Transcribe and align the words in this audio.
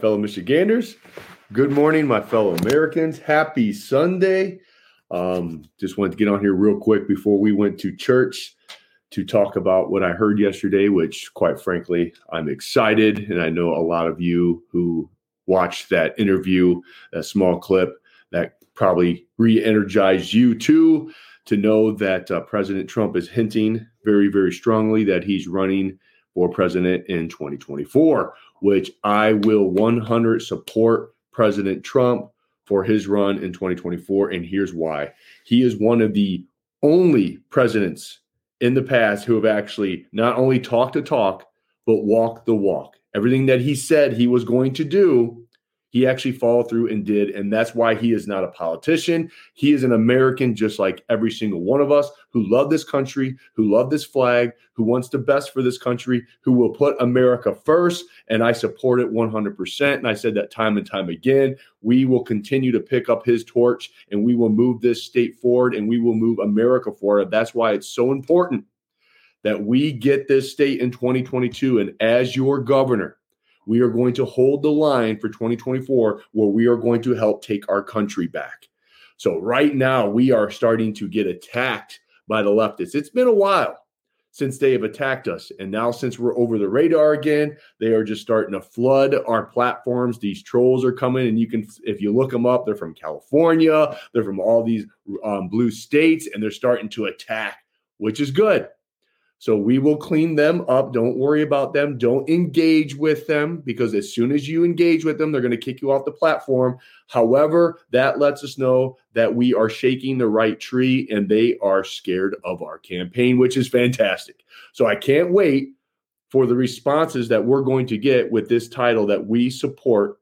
fellow 0.00 0.18
Michiganders. 0.18 0.96
Good 1.54 1.70
morning, 1.70 2.06
my 2.06 2.20
fellow 2.20 2.54
Americans. 2.56 3.18
Happy 3.18 3.72
Sunday. 3.72 4.60
Um, 5.10 5.64
just 5.80 5.96
wanted 5.96 6.12
to 6.12 6.18
get 6.18 6.28
on 6.28 6.40
here 6.40 6.52
real 6.52 6.78
quick 6.78 7.08
before 7.08 7.38
we 7.38 7.52
went 7.52 7.78
to 7.80 7.96
church 7.96 8.56
to 9.12 9.24
talk 9.24 9.56
about 9.56 9.90
what 9.90 10.02
I 10.02 10.10
heard 10.10 10.38
yesterday, 10.38 10.90
which, 10.90 11.32
quite 11.32 11.58
frankly, 11.58 12.12
I'm 12.30 12.48
excited. 12.48 13.30
And 13.30 13.40
I 13.40 13.48
know 13.48 13.70
a 13.74 13.80
lot 13.80 14.06
of 14.06 14.20
you 14.20 14.62
who 14.70 15.08
watched 15.46 15.88
that 15.90 16.18
interview, 16.18 16.82
that 17.12 17.22
small 17.22 17.58
clip, 17.58 17.94
that 18.32 18.58
probably 18.74 19.26
re 19.38 19.64
energized 19.64 20.32
you 20.34 20.54
too 20.58 21.10
to 21.46 21.56
know 21.56 21.92
that 21.92 22.30
uh, 22.30 22.40
President 22.40 22.90
Trump 22.90 23.16
is 23.16 23.30
hinting 23.30 23.86
very, 24.04 24.28
very 24.28 24.52
strongly 24.52 25.04
that 25.04 25.24
he's 25.24 25.48
running 25.48 25.98
for 26.34 26.50
president 26.50 27.06
in 27.06 27.30
2024 27.30 28.34
which 28.60 28.90
I 29.04 29.34
will 29.34 29.70
100 29.70 30.42
support 30.42 31.14
President 31.32 31.84
Trump 31.84 32.30
for 32.64 32.82
his 32.82 33.06
run 33.06 33.38
in 33.42 33.52
2024. 33.52 34.30
And 34.30 34.44
here's 34.44 34.74
why 34.74 35.12
he 35.44 35.62
is 35.62 35.78
one 35.78 36.00
of 36.00 36.14
the 36.14 36.44
only 36.82 37.38
presidents 37.50 38.20
in 38.60 38.74
the 38.74 38.82
past 38.82 39.24
who 39.24 39.34
have 39.34 39.44
actually 39.44 40.06
not 40.12 40.36
only 40.36 40.58
talked 40.58 40.94
the 40.94 41.02
talk, 41.02 41.46
but 41.86 42.04
walked 42.04 42.46
the 42.46 42.54
walk. 42.54 42.96
Everything 43.14 43.46
that 43.46 43.60
he 43.60 43.74
said 43.74 44.12
he 44.12 44.26
was 44.26 44.44
going 44.44 44.74
to 44.74 44.84
do, 44.84 45.45
he 45.96 46.06
actually 46.06 46.32
followed 46.32 46.68
through 46.68 46.90
and 46.90 47.06
did. 47.06 47.30
And 47.30 47.50
that's 47.50 47.74
why 47.74 47.94
he 47.94 48.12
is 48.12 48.26
not 48.26 48.44
a 48.44 48.48
politician. 48.48 49.30
He 49.54 49.72
is 49.72 49.82
an 49.82 49.94
American, 49.94 50.54
just 50.54 50.78
like 50.78 51.02
every 51.08 51.30
single 51.30 51.62
one 51.62 51.80
of 51.80 51.90
us 51.90 52.10
who 52.28 52.46
love 52.52 52.68
this 52.68 52.84
country, 52.84 53.34
who 53.54 53.72
love 53.72 53.88
this 53.88 54.04
flag, 54.04 54.52
who 54.74 54.82
wants 54.82 55.08
the 55.08 55.16
best 55.16 55.54
for 55.54 55.62
this 55.62 55.78
country, 55.78 56.22
who 56.42 56.52
will 56.52 56.68
put 56.68 57.00
America 57.00 57.54
first. 57.64 58.04
And 58.28 58.44
I 58.44 58.52
support 58.52 59.00
it 59.00 59.10
100%. 59.10 59.94
And 59.94 60.06
I 60.06 60.12
said 60.12 60.34
that 60.34 60.50
time 60.50 60.76
and 60.76 60.86
time 60.86 61.08
again. 61.08 61.56
We 61.80 62.04
will 62.04 62.22
continue 62.22 62.72
to 62.72 62.80
pick 62.80 63.08
up 63.08 63.24
his 63.24 63.42
torch 63.42 63.90
and 64.10 64.22
we 64.22 64.34
will 64.34 64.50
move 64.50 64.82
this 64.82 65.02
state 65.02 65.36
forward 65.36 65.74
and 65.74 65.88
we 65.88 65.98
will 65.98 66.12
move 66.12 66.40
America 66.40 66.92
forward. 66.92 67.30
That's 67.30 67.54
why 67.54 67.72
it's 67.72 67.88
so 67.88 68.12
important 68.12 68.66
that 69.44 69.64
we 69.64 69.92
get 69.92 70.28
this 70.28 70.52
state 70.52 70.80
in 70.80 70.90
2022. 70.90 71.78
And 71.78 71.94
as 72.00 72.36
your 72.36 72.58
governor, 72.58 73.15
we 73.66 73.80
are 73.80 73.90
going 73.90 74.14
to 74.14 74.24
hold 74.24 74.62
the 74.62 74.70
line 74.70 75.18
for 75.18 75.28
2024 75.28 76.22
where 76.32 76.48
we 76.48 76.66
are 76.66 76.76
going 76.76 77.02
to 77.02 77.14
help 77.14 77.42
take 77.44 77.68
our 77.68 77.82
country 77.82 78.26
back. 78.26 78.68
So, 79.18 79.38
right 79.38 79.74
now, 79.74 80.08
we 80.08 80.30
are 80.30 80.50
starting 80.50 80.92
to 80.94 81.08
get 81.08 81.26
attacked 81.26 82.00
by 82.28 82.42
the 82.42 82.50
leftists. 82.50 82.94
It's 82.94 83.10
been 83.10 83.28
a 83.28 83.32
while 83.32 83.78
since 84.30 84.58
they 84.58 84.72
have 84.72 84.82
attacked 84.82 85.28
us. 85.28 85.50
And 85.58 85.70
now, 85.70 85.90
since 85.90 86.18
we're 86.18 86.36
over 86.36 86.58
the 86.58 86.68
radar 86.68 87.12
again, 87.12 87.56
they 87.80 87.86
are 87.86 88.04
just 88.04 88.20
starting 88.20 88.52
to 88.52 88.60
flood 88.60 89.16
our 89.26 89.46
platforms. 89.46 90.18
These 90.18 90.42
trolls 90.42 90.84
are 90.84 90.92
coming, 90.92 91.28
and 91.28 91.38
you 91.40 91.48
can, 91.48 91.66
if 91.84 92.02
you 92.02 92.14
look 92.14 92.30
them 92.30 92.44
up, 92.44 92.66
they're 92.66 92.74
from 92.74 92.92
California, 92.92 93.96
they're 94.12 94.24
from 94.24 94.38
all 94.38 94.62
these 94.62 94.84
um, 95.24 95.48
blue 95.48 95.70
states, 95.70 96.28
and 96.32 96.42
they're 96.42 96.50
starting 96.50 96.90
to 96.90 97.06
attack, 97.06 97.64
which 97.96 98.20
is 98.20 98.30
good. 98.30 98.68
So 99.38 99.56
we 99.56 99.78
will 99.78 99.96
clean 99.96 100.34
them 100.34 100.64
up. 100.66 100.92
Don't 100.92 101.18
worry 101.18 101.42
about 101.42 101.74
them. 101.74 101.98
Don't 101.98 102.28
engage 102.28 102.96
with 102.96 103.26
them 103.26 103.58
because 103.58 103.94
as 103.94 104.12
soon 104.12 104.32
as 104.32 104.48
you 104.48 104.64
engage 104.64 105.04
with 105.04 105.18
them, 105.18 105.30
they're 105.30 105.42
going 105.42 105.50
to 105.50 105.56
kick 105.58 105.82
you 105.82 105.92
off 105.92 106.06
the 106.06 106.12
platform. 106.12 106.78
However, 107.08 107.80
that 107.90 108.18
lets 108.18 108.42
us 108.42 108.56
know 108.56 108.96
that 109.12 109.34
we 109.34 109.52
are 109.52 109.68
shaking 109.68 110.16
the 110.16 110.28
right 110.28 110.58
tree 110.58 111.06
and 111.10 111.28
they 111.28 111.58
are 111.58 111.84
scared 111.84 112.36
of 112.44 112.62
our 112.62 112.78
campaign, 112.78 113.38
which 113.38 113.56
is 113.56 113.68
fantastic. 113.68 114.44
So 114.72 114.86
I 114.86 114.96
can't 114.96 115.32
wait 115.32 115.70
for 116.30 116.46
the 116.46 116.56
responses 116.56 117.28
that 117.28 117.44
we're 117.44 117.62
going 117.62 117.86
to 117.88 117.98
get 117.98 118.30
with 118.32 118.48
this 118.48 118.68
title 118.68 119.06
that 119.06 119.26
we 119.26 119.50
support 119.50 120.18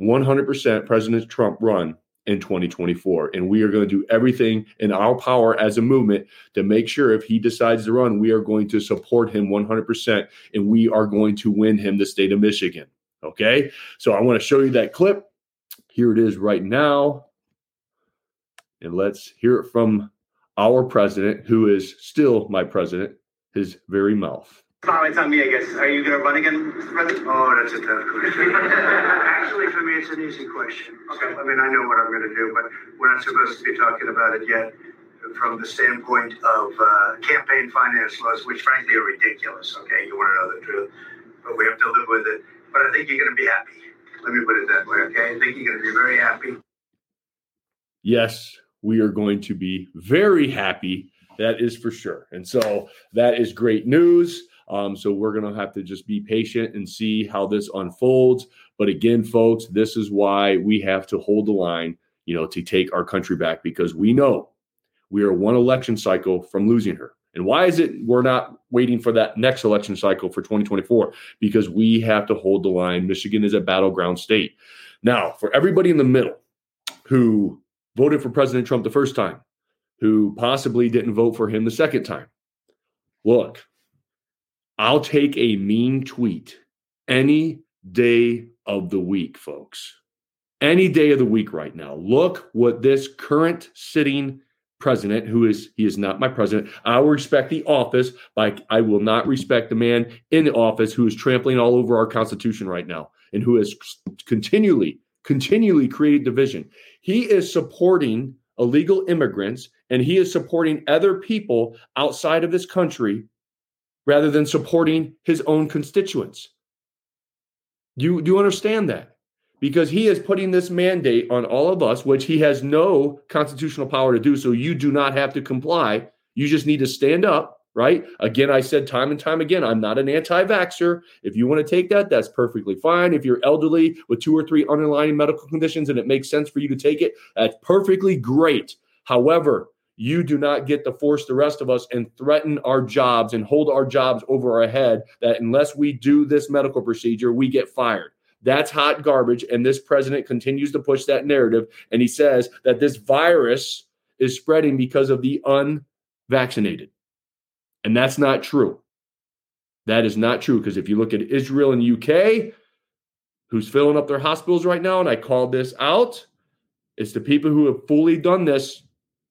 100% 0.00 0.86
President 0.86 1.28
Trump 1.30 1.58
run 1.60 1.96
in 2.26 2.40
2024. 2.40 3.30
And 3.34 3.48
we 3.48 3.62
are 3.62 3.68
going 3.68 3.88
to 3.88 3.98
do 3.98 4.04
everything 4.10 4.66
in 4.80 4.92
our 4.92 5.14
power 5.16 5.58
as 5.58 5.78
a 5.78 5.82
movement 5.82 6.26
to 6.54 6.62
make 6.62 6.88
sure 6.88 7.12
if 7.12 7.24
he 7.24 7.38
decides 7.38 7.84
to 7.84 7.92
run, 7.92 8.18
we 8.18 8.30
are 8.30 8.40
going 8.40 8.68
to 8.68 8.80
support 8.80 9.30
him 9.30 9.48
100% 9.48 10.26
and 10.54 10.66
we 10.66 10.88
are 10.88 11.06
going 11.06 11.36
to 11.36 11.50
win 11.50 11.78
him 11.78 11.98
the 11.98 12.06
state 12.06 12.32
of 12.32 12.40
Michigan. 12.40 12.86
Okay. 13.22 13.70
So 13.98 14.12
I 14.12 14.20
want 14.20 14.40
to 14.40 14.46
show 14.46 14.60
you 14.60 14.70
that 14.70 14.92
clip. 14.92 15.24
Here 15.88 16.12
it 16.12 16.18
is 16.18 16.36
right 16.36 16.62
now. 16.62 17.26
And 18.82 18.94
let's 18.94 19.32
hear 19.38 19.56
it 19.56 19.70
from 19.70 20.10
our 20.58 20.84
president, 20.84 21.46
who 21.46 21.74
is 21.74 21.96
still 22.00 22.48
my 22.48 22.64
president, 22.64 23.16
his 23.54 23.78
very 23.88 24.14
mouth. 24.14 24.62
It's 24.84 25.18
on 25.18 25.30
me, 25.30 25.42
I 25.42 25.48
guess. 25.48 25.74
Are 25.74 25.88
you 25.88 26.04
going 26.04 26.18
to 26.18 26.22
run 26.22 26.36
again, 26.36 26.72
Mr. 26.72 26.92
President? 26.92 27.26
Oh, 27.26 27.54
that's 27.56 27.72
a 27.72 27.80
tough 27.80 28.04
question. 28.12 28.52
Actually, 28.54 29.72
for 29.72 29.82
me, 29.82 30.02
it's 30.02 30.10
an 30.10 30.20
easy 30.20 30.46
question. 30.46 30.98
Okay. 31.14 31.32
So, 31.32 31.40
I 31.40 31.44
mean, 31.46 31.58
I 31.58 31.68
know 31.72 31.88
what 31.88 31.98
I'm 31.98 32.12
going 32.12 32.28
to 32.28 32.34
do, 32.34 32.52
but 32.54 32.70
we're 32.98 33.12
not 33.12 33.22
supposed 33.22 33.58
to 33.58 33.64
be 33.64 33.76
talking 33.78 34.08
about 34.08 34.36
it 34.36 34.48
yet 34.48 34.72
from 35.38 35.60
the 35.60 35.66
standpoint 35.66 36.34
of 36.42 36.70
uh, 36.78 37.16
campaign 37.22 37.70
finance 37.70 38.20
laws, 38.20 38.46
which 38.46 38.62
frankly 38.62 38.94
are 38.94 39.02
ridiculous. 39.02 39.76
Okay, 39.80 40.06
you 40.06 40.16
want 40.16 40.30
to 40.30 40.36
know 40.38 40.48
the 40.54 40.62
truth, 40.66 40.90
but 41.44 41.56
we 41.56 41.64
have 41.64 41.78
to 41.78 41.86
live 41.86 42.08
with 42.08 42.26
it. 42.26 42.42
But 42.72 42.82
I 42.82 42.92
think 42.92 43.08
you're 43.08 43.18
going 43.18 43.34
to 43.34 43.40
be 43.40 43.46
happy. 43.46 43.94
Let 44.22 44.34
me 44.34 44.44
put 44.44 44.56
it 44.62 44.68
that 44.68 44.86
way. 44.86 44.98
Okay, 45.10 45.34
I 45.34 45.38
think 45.38 45.56
you're 45.56 45.72
going 45.72 45.82
to 45.82 45.86
be 45.86 45.94
very 45.94 46.18
happy. 46.18 46.56
Yes, 48.02 48.54
we 48.82 49.00
are 49.00 49.08
going 49.08 49.40
to 49.42 49.54
be 49.54 49.88
very 49.94 50.50
happy. 50.50 51.10
That 51.38 51.60
is 51.60 51.76
for 51.76 51.90
sure. 51.90 52.26
And 52.32 52.46
so 52.46 52.88
that 53.12 53.40
is 53.40 53.52
great 53.52 53.86
news. 53.86 54.42
Um, 54.68 54.96
so 54.96 55.12
we're 55.12 55.32
going 55.32 55.52
to 55.52 55.58
have 55.58 55.72
to 55.74 55.82
just 55.82 56.06
be 56.06 56.20
patient 56.20 56.74
and 56.74 56.88
see 56.88 57.26
how 57.26 57.46
this 57.46 57.70
unfolds. 57.74 58.46
But 58.78 58.88
again, 58.88 59.22
folks, 59.22 59.66
this 59.66 59.96
is 59.96 60.10
why 60.10 60.56
we 60.56 60.80
have 60.80 61.06
to 61.08 61.18
hold 61.18 61.46
the 61.46 61.52
line, 61.52 61.96
you 62.24 62.34
know, 62.34 62.46
to 62.46 62.62
take 62.62 62.92
our 62.92 63.04
country 63.04 63.36
back 63.36 63.62
because 63.62 63.94
we 63.94 64.12
know 64.12 64.50
we 65.10 65.22
are 65.22 65.32
one 65.32 65.54
election 65.54 65.96
cycle 65.96 66.42
from 66.42 66.68
losing 66.68 66.96
her. 66.96 67.12
And 67.34 67.44
why 67.44 67.66
is 67.66 67.78
it 67.78 67.92
we're 68.04 68.22
not 68.22 68.60
waiting 68.70 68.98
for 68.98 69.12
that 69.12 69.36
next 69.36 69.64
election 69.64 69.94
cycle 69.94 70.30
for 70.30 70.40
2024? 70.40 71.12
Because 71.38 71.68
we 71.68 72.00
have 72.00 72.26
to 72.26 72.34
hold 72.34 72.62
the 72.62 72.70
line. 72.70 73.06
Michigan 73.06 73.44
is 73.44 73.52
a 73.52 73.60
battleground 73.60 74.18
state. 74.18 74.56
Now, 75.02 75.32
for 75.32 75.54
everybody 75.54 75.90
in 75.90 75.98
the 75.98 76.04
middle 76.04 76.38
who 77.04 77.60
voted 77.94 78.22
for 78.22 78.30
President 78.30 78.66
Trump 78.66 78.84
the 78.84 78.90
first 78.90 79.14
time, 79.14 79.40
who 80.00 80.34
possibly 80.36 80.88
didn't 80.88 81.14
vote 81.14 81.36
for 81.36 81.48
him 81.48 81.64
the 81.64 81.70
second 81.70 82.04
time, 82.04 82.26
look, 83.24 83.66
I'll 84.78 85.00
take 85.00 85.36
a 85.36 85.56
mean 85.56 86.04
tweet 86.04 86.58
any 87.08 87.60
day 87.92 88.48
of 88.66 88.90
the 88.90 89.00
week, 89.00 89.38
folks. 89.38 89.94
Any 90.60 90.88
day 90.88 91.10
of 91.10 91.18
the 91.18 91.24
week 91.24 91.52
right 91.52 91.74
now. 91.74 91.94
Look 91.94 92.50
what 92.52 92.82
this 92.82 93.08
current 93.16 93.70
sitting 93.74 94.40
president, 94.78 95.26
who 95.26 95.46
is 95.46 95.70
he 95.76 95.84
is 95.84 95.96
not 95.96 96.20
my 96.20 96.28
president. 96.28 96.68
I 96.84 96.98
will 96.98 97.08
respect 97.08 97.48
the 97.48 97.64
office, 97.64 98.10
but 98.34 98.66
I 98.68 98.80
will 98.82 99.00
not 99.00 99.26
respect 99.26 99.70
the 99.70 99.76
man 99.76 100.12
in 100.30 100.44
the 100.44 100.52
office 100.52 100.92
who 100.92 101.06
is 101.06 101.14
trampling 101.14 101.58
all 101.58 101.74
over 101.74 101.96
our 101.96 102.06
constitution 102.06 102.68
right 102.68 102.86
now 102.86 103.10
and 103.32 103.42
who 103.42 103.56
has 103.56 103.74
continually, 104.26 105.00
continually 105.24 105.88
created 105.88 106.24
division. 106.24 106.68
He 107.00 107.22
is 107.22 107.50
supporting 107.50 108.34
illegal 108.58 109.04
immigrants 109.08 109.68
and 109.90 110.02
he 110.02 110.18
is 110.18 110.32
supporting 110.32 110.82
other 110.88 111.20
people 111.20 111.76
outside 111.96 112.44
of 112.44 112.50
this 112.50 112.66
country 112.66 113.24
rather 114.06 114.30
than 114.30 114.46
supporting 114.46 115.14
his 115.24 115.42
own 115.42 115.68
constituents. 115.68 116.48
Do 117.98 118.04
you, 118.04 118.22
do 118.22 118.32
you 118.32 118.38
understand 118.38 118.88
that? 118.88 119.16
Because 119.58 119.90
he 119.90 120.06
is 120.06 120.18
putting 120.18 120.50
this 120.50 120.70
mandate 120.70 121.30
on 121.30 121.44
all 121.44 121.72
of 121.72 121.82
us, 121.82 122.04
which 122.04 122.24
he 122.24 122.38
has 122.40 122.62
no 122.62 123.20
constitutional 123.28 123.86
power 123.86 124.12
to 124.12 124.20
do. 124.20 124.36
So 124.36 124.52
you 124.52 124.74
do 124.74 124.92
not 124.92 125.16
have 125.16 125.32
to 125.34 125.42
comply. 125.42 126.08
You 126.34 126.46
just 126.46 126.66
need 126.66 126.78
to 126.80 126.86
stand 126.86 127.24
up, 127.24 127.62
right? 127.74 128.04
Again, 128.20 128.50
I 128.50 128.60
said 128.60 128.86
time 128.86 129.10
and 129.10 129.18
time 129.18 129.40
again, 129.40 129.64
I'm 129.64 129.80
not 129.80 129.98
an 129.98 130.10
anti 130.10 130.44
vaxxer. 130.44 131.00
If 131.22 131.36
you 131.36 131.46
want 131.46 131.66
to 131.66 131.70
take 131.70 131.88
that, 131.88 132.10
that's 132.10 132.28
perfectly 132.28 132.74
fine. 132.74 133.14
If 133.14 133.24
you're 133.24 133.40
elderly 133.44 133.96
with 134.08 134.20
two 134.20 134.36
or 134.36 134.46
three 134.46 134.66
underlying 134.68 135.16
medical 135.16 135.48
conditions 135.48 135.88
and 135.88 135.98
it 135.98 136.06
makes 136.06 136.28
sense 136.28 136.50
for 136.50 136.58
you 136.58 136.68
to 136.68 136.76
take 136.76 137.00
it, 137.00 137.14
that's 137.34 137.56
perfectly 137.62 138.14
great. 138.14 138.76
However, 139.04 139.70
you 139.96 140.22
do 140.22 140.36
not 140.36 140.66
get 140.66 140.84
to 140.84 140.92
force 140.92 141.24
the 141.24 141.34
rest 141.34 141.60
of 141.60 141.70
us 141.70 141.86
and 141.90 142.14
threaten 142.16 142.58
our 142.60 142.82
jobs 142.82 143.32
and 143.32 143.44
hold 143.44 143.70
our 143.70 143.86
jobs 143.86 144.22
over 144.28 144.62
our 144.62 144.68
head 144.68 145.02
that 145.20 145.40
unless 145.40 145.74
we 145.74 145.92
do 145.92 146.24
this 146.24 146.50
medical 146.50 146.82
procedure, 146.82 147.32
we 147.32 147.48
get 147.48 147.68
fired. 147.68 148.12
That's 148.42 148.70
hot 148.70 149.02
garbage. 149.02 149.44
And 149.50 149.64
this 149.64 149.80
president 149.80 150.26
continues 150.26 150.70
to 150.72 150.78
push 150.78 151.04
that 151.06 151.26
narrative. 151.26 151.66
And 151.90 152.02
he 152.02 152.08
says 152.08 152.50
that 152.64 152.78
this 152.78 152.96
virus 152.96 153.86
is 154.18 154.36
spreading 154.36 154.76
because 154.76 155.10
of 155.10 155.22
the 155.22 155.42
unvaccinated. 156.30 156.90
And 157.84 157.96
that's 157.96 158.18
not 158.18 158.42
true. 158.42 158.80
That 159.86 160.04
is 160.04 160.16
not 160.16 160.42
true. 160.42 160.58
Because 160.58 160.76
if 160.76 160.88
you 160.88 160.96
look 160.96 161.14
at 161.14 161.22
Israel 161.22 161.72
and 161.72 161.82
UK, 161.82 162.52
who's 163.48 163.68
filling 163.68 163.96
up 163.96 164.08
their 164.08 164.18
hospitals 164.18 164.66
right 164.66 164.82
now, 164.82 165.00
and 165.00 165.08
I 165.08 165.16
called 165.16 165.52
this 165.52 165.72
out, 165.80 166.26
it's 166.96 167.12
the 167.12 167.20
people 167.20 167.50
who 167.50 167.66
have 167.66 167.86
fully 167.86 168.16
done 168.16 168.44
this, 168.44 168.82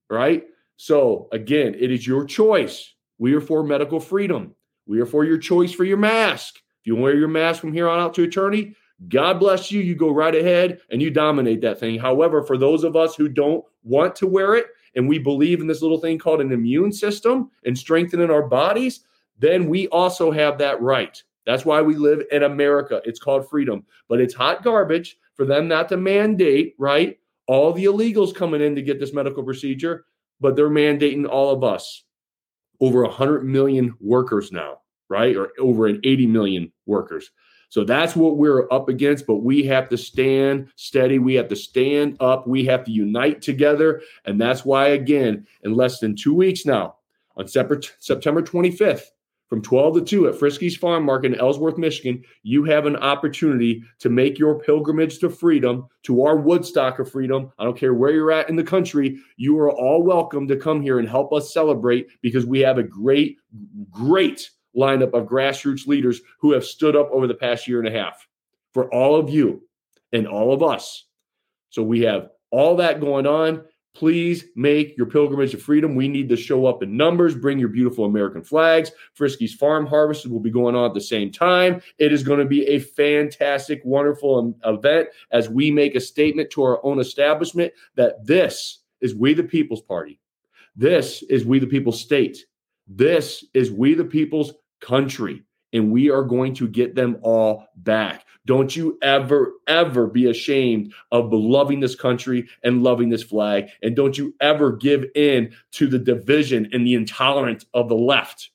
right? 0.09 0.45
So, 0.77 1.27
again, 1.31 1.75
it 1.80 1.92
is 1.92 2.06
your 2.06 2.25
choice. 2.25 2.94
We 3.18 3.33
are 3.33 3.42
for 3.42 3.63
medical 3.63 4.00
freedom. 4.00 4.56
We 4.86 5.00
are 5.00 5.06
for 5.06 5.24
your 5.24 5.38
choice 5.38 5.72
for 5.72 5.83
your 5.83 5.98
mask. 5.98 6.57
If 6.57 6.88
you 6.88 6.95
wear 6.95 7.16
your 7.16 7.27
mask 7.27 7.62
from 7.62 7.74
here 7.74 7.89
on 7.89 8.00
out 8.00 8.13
to 8.16 8.24
eternity, 8.24 8.75
God 9.10 9.39
bless 9.39 9.72
you. 9.72 9.81
You 9.81 9.95
go 9.95 10.12
right 10.12 10.36
ahead 10.36 10.80
and 10.89 11.01
you 11.01 11.10
dominate 11.10 11.62
that 11.62 11.80
thing. 11.80 12.00
However, 12.00 12.44
for 12.44 12.57
those 12.57 12.83
of 12.83 12.95
us 12.95 13.16
who 13.16 13.27
don't 13.27 13.63
want 13.83 14.16
to 14.18 14.27
wear 14.27 14.56
it 14.56 14.68
and 14.95 15.07
we 15.07 15.19
believe 15.19 15.60
in 15.60 15.68
this 15.68 15.81
little 15.81 16.00
thing 16.00 16.18
called 16.18 16.42
an 16.42 16.51
immune 16.51 16.92
system 16.92 17.50
and 17.66 17.78
strengthening 17.78 18.31
our 18.31 18.48
bodies, 18.48 19.01
then 19.39 19.68
we 19.68 19.88
also 19.89 20.31
have 20.31 20.57
that 20.60 20.81
right. 20.81 21.21
That's 21.45 21.66
why 21.66 21.81
we 21.81 21.95
live 21.95 22.24
in 22.31 22.44
America. 22.44 23.01
It's 23.06 23.19
called 23.19 23.50
freedom, 23.50 23.86
but 24.07 24.19
it's 24.19 24.33
hot 24.33 24.63
garbage 24.63 25.18
for 25.36 25.45
them 25.45 25.68
not 25.68 25.89
to 25.89 25.98
mandate, 25.98 26.75
right? 26.78 27.19
All 27.48 27.74
the 27.74 27.86
illegals 27.86 28.33
coming 28.33 28.62
in 28.62 28.75
to 28.75 28.81
get 28.81 29.00
this 29.00 29.13
medical 29.13 29.44
procedure, 29.44 30.06
but 30.39 30.55
they're 30.55 30.69
mandating 30.69 31.27
all 31.27 31.53
of 31.53 31.63
us. 31.63 32.03
Over 32.81 33.03
100 33.03 33.45
million 33.45 33.95
workers 34.01 34.51
now, 34.51 34.79
right? 35.07 35.35
Or 35.35 35.51
over 35.59 35.87
an 35.87 36.01
80 36.03 36.27
million 36.27 36.71
workers. 36.85 37.31
So 37.69 37.83
that's 37.83 38.15
what 38.15 38.37
we're 38.37 38.71
up 38.71 38.89
against, 38.89 39.25
but 39.25 39.37
we 39.37 39.63
have 39.63 39.89
to 39.89 39.97
stand 39.97 40.69
steady. 40.75 41.19
We 41.19 41.35
have 41.35 41.47
to 41.49 41.55
stand 41.55 42.17
up. 42.19 42.47
We 42.47 42.65
have 42.65 42.83
to 42.85 42.91
unite 42.91 43.41
together. 43.41 44.01
And 44.25 44.39
that's 44.39 44.63
why, 44.65 44.89
again, 44.89 45.47
in 45.63 45.73
less 45.73 45.99
than 45.99 46.15
two 46.15 46.33
weeks 46.33 46.65
now, 46.65 46.97
on 47.37 47.47
September 47.47 48.41
25th, 48.41 49.07
from 49.56 49.62
12 49.62 49.94
to 49.94 50.02
2 50.02 50.28
at 50.28 50.36
Friske's 50.38 50.75
Farm 50.75 51.06
Market 51.06 51.31
in 51.31 51.40
Ellsworth, 51.40 51.78
Michigan, 51.78 52.22
you 52.44 52.66
have 52.66 52.86
an 52.86 52.98
opportunity 52.98 53.81
to 54.00 54.10
make 54.10 54.38
your 54.38 54.60
pilgrimage 54.60 55.19
to 55.19 55.30
freedom, 55.30 55.88
to 56.04 56.24
our 56.24 56.36
Woodstock 56.36 57.00
of 57.00 57.10
freedom. 57.10 57.54
I 57.57 57.63
don't 57.63 57.78
care 57.78 57.94
where 57.94 58.12
you're 58.12 58.34
at 58.34 58.50
in 58.50 58.57
the 58.57 58.66
country, 58.66 59.18
you 59.38 59.57
are 59.60 59.72
all 59.72 60.04
welcome 60.04 60.46
to 60.50 60.57
come 60.57 60.81
here 60.81 61.00
and 61.00 61.07
help 61.07 61.31
us 61.31 61.54
celebrate 61.54 62.07
because 62.22 62.46
we 62.46 62.60
have 62.60 62.80
a 62.80 62.84
great, 62.84 63.38
great 63.90 64.50
lineup 64.75 65.13
of 65.13 65.25
grassroots 65.25 65.88
leaders 65.88 66.19
who 66.42 66.52
have 66.52 66.66
stood 66.66 66.98
up 66.98 67.10
over 67.12 67.25
the 67.25 67.34
past 67.34 67.66
year 67.66 67.80
and 67.80 67.88
a 67.88 67.98
half 67.98 68.28
for 68.74 68.94
all 68.94 69.16
of 69.16 69.30
you 69.30 69.63
and 70.12 70.28
all 70.28 70.52
of 70.52 70.63
us. 70.63 71.06
So 71.69 71.81
we 71.81 72.02
have 72.02 72.28
all 72.52 72.75
that 72.75 73.00
going 73.00 73.25
on. 73.25 73.63
Please 73.95 74.45
make 74.56 74.97
your 74.97 75.06
pilgrimage 75.06 75.51
to 75.51 75.57
freedom. 75.57 75.95
We 75.95 76.09
need 76.09 76.27
to 76.30 76.36
show 76.36 76.65
up 76.65 76.83
in 76.83 76.97
numbers. 76.97 77.33
Bring 77.33 77.57
your 77.57 77.69
beautiful 77.69 78.06
American 78.06 78.44
flags. 78.44 78.92
Friske's 79.13 79.53
Farm 79.53 79.86
Harvest 79.86 80.27
will 80.27 80.42
be 80.42 80.51
going 80.51 80.75
on 80.75 80.86
at 80.86 80.94
the 80.94 81.01
same 81.01 81.31
time. 81.31 81.81
It 81.97 82.12
is 82.12 82.21
going 82.21 82.39
to 82.39 82.45
be 82.45 82.68
a 82.68 82.80
fantastic, 82.80 83.81
wonderful 83.86 84.38
um, 84.38 84.56
event 84.65 85.07
as 85.31 85.50
we 85.50 85.71
make 85.71 85.95
a 85.95 86.01
statement 86.01 86.50
to 86.51 86.63
our 86.63 86.86
own 86.86 87.00
establishment 87.00 87.74
that 87.95 88.25
this 88.25 88.80
is 89.00 89.15
We 89.15 89.33
the 89.33 89.44
People's 89.44 89.81
Party. 89.81 90.19
This 90.75 91.24
is 91.24 91.45
We 91.45 91.59
the 91.59 91.68
People's 91.68 92.01
State. 92.01 92.45
This 92.88 93.45
is 93.53 93.71
We 93.71 93.94
the 93.94 94.03
People's 94.03 94.53
country 94.81 95.42
and 95.75 95.92
we 95.92 96.09
are 96.09 96.24
going 96.24 96.53
to 96.56 96.68
get 96.68 96.95
them 96.95 97.18
all 97.21 97.68
back. 97.77 98.25
Don't 98.45 98.75
you 98.75 98.97
ever, 99.01 99.53
ever 99.68 100.07
be 100.07 100.30
ashamed 100.30 100.94
of 101.12 101.33
loving 101.33 101.80
this 101.80 101.95
country 101.95 102.47
and 102.63 102.83
loving 102.83 103.09
this 103.09 103.24
flag. 103.24 103.69
And 103.81 103.95
don't 103.95 104.18
you 104.18 104.36
ever 104.39 104.71
give 104.71 105.06
in 105.15 105.53
to 105.71 105.88
the 105.88 106.00
division 106.00 106.69
and 106.71 106.86
the 106.86 106.94
intolerance 106.94 107.65
of 107.74 107.89
the 107.89 107.95
left. 107.95 108.51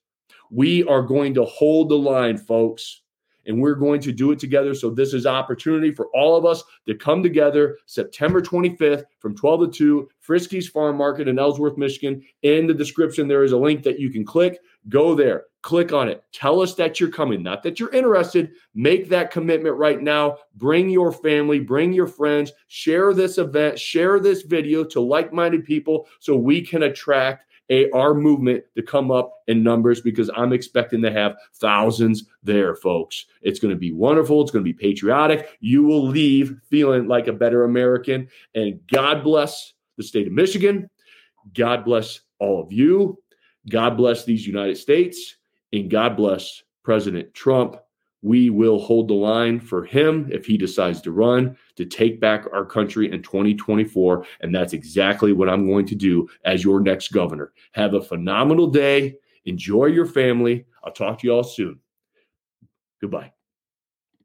We 0.50 0.84
are 0.84 1.02
going 1.02 1.34
to 1.34 1.44
hold 1.44 1.88
the 1.88 1.98
line, 1.98 2.36
folks 2.36 3.02
and 3.50 3.60
we're 3.60 3.74
going 3.74 4.00
to 4.00 4.12
do 4.12 4.30
it 4.30 4.38
together. 4.38 4.74
So 4.74 4.90
this 4.90 5.12
is 5.12 5.26
opportunity 5.26 5.90
for 5.90 6.06
all 6.14 6.36
of 6.36 6.46
us 6.46 6.62
to 6.86 6.94
come 6.94 7.20
together 7.20 7.78
September 7.84 8.40
25th 8.40 9.02
from 9.18 9.34
12 9.34 9.60
to 9.60 9.70
2, 9.76 10.08
Friske's 10.20 10.68
Farm 10.68 10.96
Market 10.96 11.26
in 11.26 11.38
Ellsworth, 11.38 11.76
Michigan. 11.76 12.22
In 12.42 12.68
the 12.68 12.74
description, 12.74 13.26
there 13.26 13.42
is 13.42 13.50
a 13.50 13.58
link 13.58 13.82
that 13.82 13.98
you 13.98 14.08
can 14.10 14.24
click. 14.24 14.60
Go 14.88 15.16
there, 15.16 15.46
click 15.62 15.92
on 15.92 16.08
it. 16.08 16.22
Tell 16.32 16.62
us 16.62 16.74
that 16.76 17.00
you're 17.00 17.10
coming, 17.10 17.42
not 17.42 17.64
that 17.64 17.80
you're 17.80 17.92
interested. 17.92 18.52
Make 18.74 19.08
that 19.08 19.32
commitment 19.32 19.76
right 19.76 20.00
now. 20.00 20.38
Bring 20.54 20.88
your 20.88 21.10
family, 21.10 21.58
bring 21.58 21.92
your 21.92 22.06
friends, 22.06 22.52
share 22.68 23.12
this 23.12 23.36
event, 23.36 23.80
share 23.80 24.20
this 24.20 24.42
video 24.42 24.84
to 24.84 25.00
like 25.00 25.32
minded 25.32 25.64
people 25.64 26.06
so 26.20 26.36
we 26.36 26.62
can 26.62 26.84
attract 26.84 27.46
a, 27.70 27.90
our 27.90 28.14
movement 28.14 28.64
to 28.76 28.82
come 28.82 29.10
up 29.10 29.32
in 29.46 29.62
numbers 29.62 30.00
because 30.00 30.30
I'm 30.36 30.52
expecting 30.52 31.00
to 31.02 31.12
have 31.12 31.36
thousands 31.54 32.24
there, 32.42 32.74
folks. 32.74 33.26
It's 33.42 33.60
going 33.60 33.72
to 33.72 33.78
be 33.78 33.92
wonderful. 33.92 34.42
It's 34.42 34.50
going 34.50 34.64
to 34.64 34.72
be 34.72 34.76
patriotic. 34.76 35.56
You 35.60 35.84
will 35.84 36.06
leave 36.06 36.56
feeling 36.68 37.06
like 37.06 37.28
a 37.28 37.32
better 37.32 37.64
American. 37.64 38.28
And 38.54 38.80
God 38.92 39.22
bless 39.22 39.72
the 39.96 40.02
state 40.02 40.26
of 40.26 40.32
Michigan. 40.32 40.90
God 41.54 41.84
bless 41.84 42.20
all 42.38 42.62
of 42.62 42.72
you. 42.72 43.18
God 43.68 43.96
bless 43.96 44.24
these 44.24 44.46
United 44.46 44.76
States. 44.76 45.36
And 45.72 45.90
God 45.90 46.16
bless 46.16 46.62
President 46.82 47.32
Trump 47.34 47.76
we 48.22 48.50
will 48.50 48.78
hold 48.78 49.08
the 49.08 49.14
line 49.14 49.58
for 49.58 49.84
him 49.84 50.28
if 50.30 50.44
he 50.44 50.58
decides 50.58 51.00
to 51.02 51.12
run 51.12 51.56
to 51.76 51.84
take 51.84 52.20
back 52.20 52.46
our 52.52 52.64
country 52.64 53.10
in 53.10 53.22
2024. 53.22 54.26
And 54.40 54.54
that's 54.54 54.72
exactly 54.72 55.32
what 55.32 55.48
I'm 55.48 55.66
going 55.66 55.86
to 55.86 55.94
do 55.94 56.28
as 56.44 56.62
your 56.62 56.80
next 56.80 57.08
governor. 57.08 57.52
Have 57.72 57.94
a 57.94 58.02
phenomenal 58.02 58.66
day. 58.66 59.16
Enjoy 59.46 59.86
your 59.86 60.06
family. 60.06 60.66
I'll 60.84 60.92
talk 60.92 61.20
to 61.20 61.26
you 61.26 61.32
all 61.32 61.44
soon. 61.44 61.80
Goodbye. 63.00 63.32